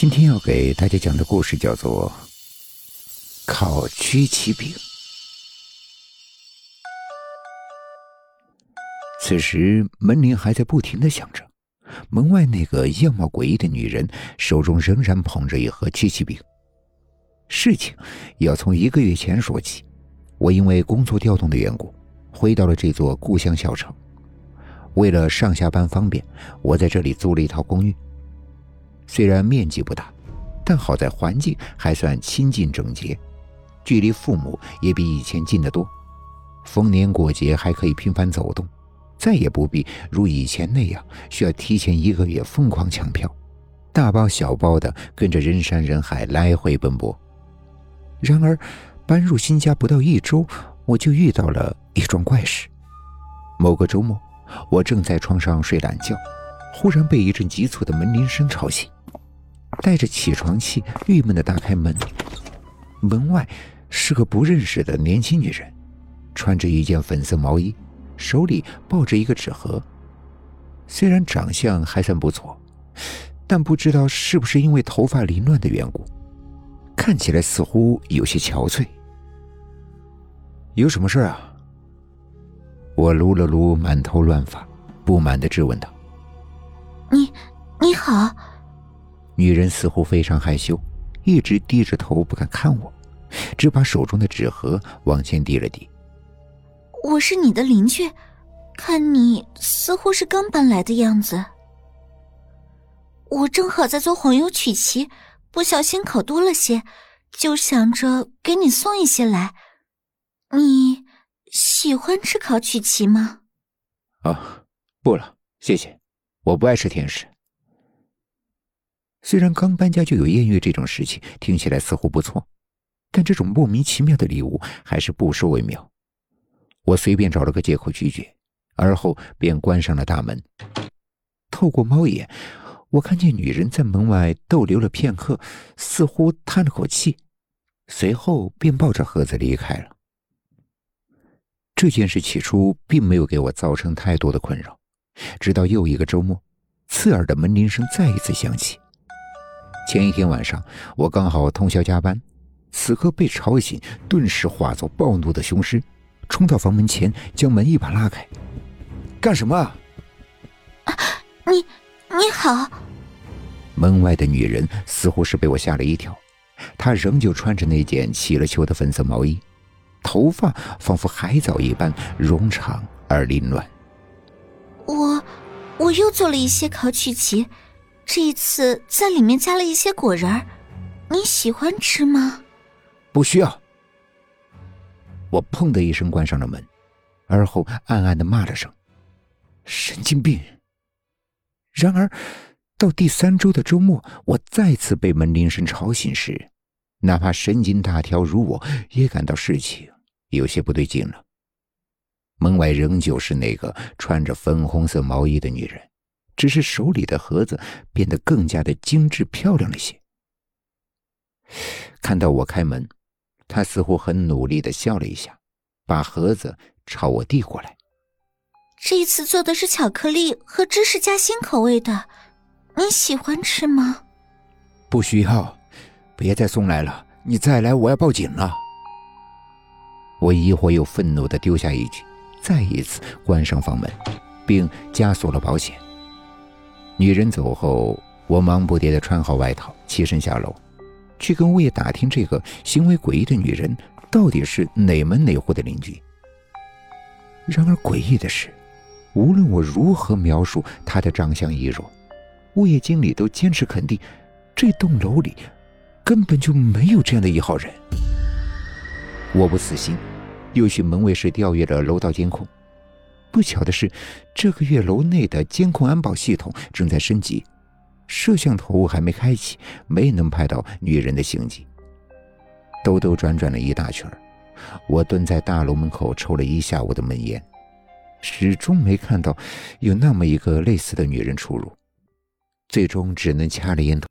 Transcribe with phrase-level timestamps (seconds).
[0.00, 2.08] 今天要给大家讲的故事叫做
[3.52, 4.68] 《烤曲奇饼》。
[9.20, 11.44] 此时门铃还在不停的响着，
[12.10, 14.08] 门外那个样貌诡异的女人
[14.38, 16.38] 手中仍然捧着一盒曲奇饼。
[17.48, 17.92] 事情
[18.38, 19.84] 要从一个月前说起，
[20.38, 21.92] 我因为工作调动的缘故，
[22.30, 23.92] 回到了这座故乡小城。
[24.94, 26.24] 为了上下班方便，
[26.62, 27.92] 我在这里租了一套公寓。
[29.08, 30.12] 虽然面积不大，
[30.64, 33.18] 但好在环境还算清净整洁，
[33.84, 35.84] 距离父母也比以前近得多。
[36.64, 38.68] 逢年过节还可以频繁走动，
[39.16, 43.28] 再也不必如以前那样需要提前一个月疯狂抢票，
[43.92, 47.18] 大包小包的跟着人山人海来回奔波。
[48.20, 48.58] 然而，
[49.06, 50.46] 搬入新家不到一周，
[50.84, 52.68] 我就遇到了一桩怪事。
[53.58, 54.20] 某个周末，
[54.70, 56.14] 我正在床上睡懒觉，
[56.80, 58.88] 忽然被一阵急促的门铃声吵醒。
[59.82, 61.92] 带着起床气，郁闷的打开门，
[63.00, 63.46] 门外
[63.90, 65.72] 是个不认识的年轻女人，
[66.36, 67.74] 穿着一件粉色毛衣，
[68.16, 69.82] 手里抱着一个纸盒。
[70.86, 72.56] 虽然长相还算不错，
[73.44, 76.04] 但不知道是不是因为头发凌乱的缘故，
[76.94, 78.86] 看起来似乎有些憔悴。
[80.74, 81.52] 有什么事啊？
[82.94, 84.64] 我撸了撸满头乱发，
[85.04, 85.88] 不满的质问道：“，
[87.88, 88.30] 你好。”
[89.34, 90.78] 女人似乎非常害羞，
[91.24, 92.92] 一直低着头不敢看我，
[93.56, 95.88] 只把手中的纸盒往前递了递。
[97.02, 98.12] 我是你的邻居，
[98.76, 101.42] 看你似乎是刚搬来的样子。
[103.30, 105.08] 我正好在做黄油曲奇，
[105.50, 106.82] 不小心烤多了些，
[107.30, 109.54] 就想着给你送一些来。
[110.50, 111.04] 你
[111.50, 113.40] 喜欢吃烤曲奇吗？
[114.24, 114.64] 啊，
[115.02, 115.98] 不了，谢谢，
[116.44, 117.26] 我不爱吃甜食。
[119.22, 122.46] 虽然刚搬家就有艳遇这种事情听起来似乎不错，
[123.10, 125.90] 但这种莫名其妙的礼物还是不收为妙。
[126.84, 128.34] 我随便找了个借口拒绝，
[128.76, 130.42] 而后便关上了大门。
[131.50, 132.30] 透过猫眼，
[132.90, 135.38] 我看见女人在门外逗留了片刻，
[135.76, 137.16] 似乎叹了口气，
[137.88, 139.96] 随后便抱着盒子离开了。
[141.74, 144.78] 这件事起初并没有给我造成太多的困扰，
[145.38, 146.40] 直到又一个周末，
[146.88, 148.78] 刺耳的门铃声再一次响起。
[149.88, 150.62] 前一天晚上，
[150.96, 152.20] 我刚好通宵加班，
[152.70, 155.82] 此刻被吵醒，顿时化作暴怒的雄狮，
[156.28, 158.28] 冲到房门前，将门一把拉开。
[159.18, 159.56] 干什么？
[159.56, 160.94] 啊，
[161.46, 161.64] 你
[162.18, 162.70] 你好。
[163.76, 166.14] 门外的女人似乎是被我吓了一跳，
[166.76, 169.40] 她仍旧穿着那件起了球的粉色毛衣，
[170.02, 173.66] 头发仿佛海藻一般冗长而凌乱。
[174.84, 175.24] 我
[175.78, 177.46] 我又做了一些考曲奇。
[178.08, 180.46] 这一次在里面加了一些果仁儿，
[181.10, 182.42] 你喜欢吃吗？
[183.12, 183.60] 不需要。
[185.28, 186.66] 我砰的一声关上了门，
[187.26, 188.72] 而后暗暗的骂了声
[189.66, 190.40] ：“神经病。”
[191.70, 192.10] 然而，
[192.78, 196.50] 到第三周的周末，我再次被门铃声吵醒时，
[197.00, 199.86] 哪怕神经大条如我，也感到事情
[200.30, 201.22] 有些不对劲了。
[202.38, 205.87] 门外仍旧是那个穿着粉红色毛衣的女人。
[206.38, 207.60] 只是手里的盒子
[207.92, 210.00] 变得更加的精致漂亮了些。
[212.00, 212.88] 看到我开门，
[213.48, 215.36] 他似乎很努力的笑了一下，
[215.84, 216.56] 把盒子
[216.86, 217.76] 朝我递过来。
[218.80, 222.08] 这一次做的是巧克力和芝士夹心口味的，
[222.76, 224.04] 你喜欢吃吗？
[224.88, 225.58] 不需要，
[226.16, 228.54] 别再送来了，你再来我要报警了。
[230.20, 232.04] 我疑惑又愤怒的丢下一句，
[232.40, 233.90] 再一次关上房门，
[234.46, 235.76] 并加锁了保险。
[237.00, 240.52] 女人走后，我忙不迭地穿好外套，起身下楼，
[241.20, 243.74] 去跟物业打听这个行为诡异的女人
[244.10, 246.02] 到底是哪门哪户的邻居。
[247.46, 248.52] 然而诡异的是，
[249.12, 251.88] 无论我如何描述她的长相仪容，
[252.54, 253.96] 物业经理都坚持肯定，
[254.56, 255.36] 这栋楼里
[256.02, 257.72] 根本就没有这样的一号人。
[259.32, 259.96] 我不死心，
[260.52, 262.44] 又去门卫室调阅了楼道监控。
[263.30, 263.90] 不巧的是，
[264.34, 267.44] 这个月楼内的监控安保系统正在升级，
[268.06, 271.66] 摄像头还没开启，没能拍到女人的行迹。
[272.84, 274.10] 兜兜转转了一大圈
[274.88, 277.42] 我蹲在大楼门口抽了一下午的闷烟，
[278.20, 279.36] 始终没看到
[279.80, 281.70] 有那么一个类似的女人出入，
[282.68, 284.06] 最终只能掐了烟头。